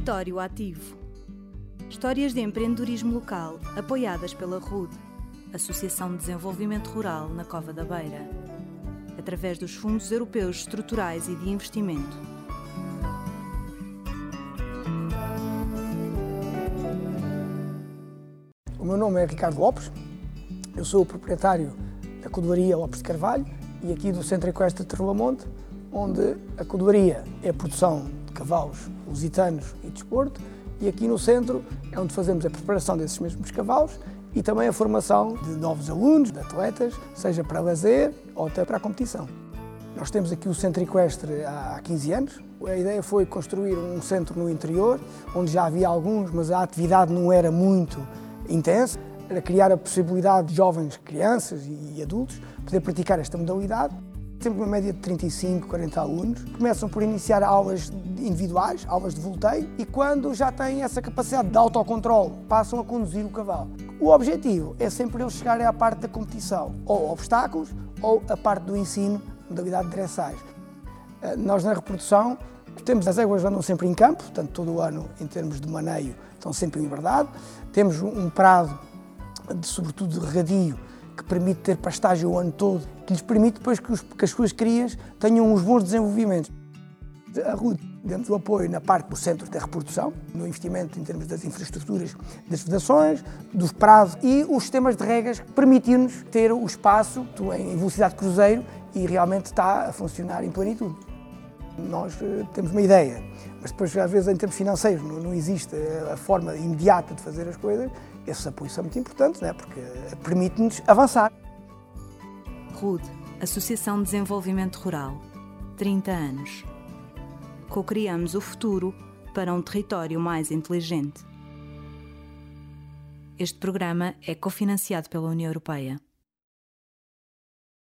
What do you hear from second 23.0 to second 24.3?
de Carvalho e aqui do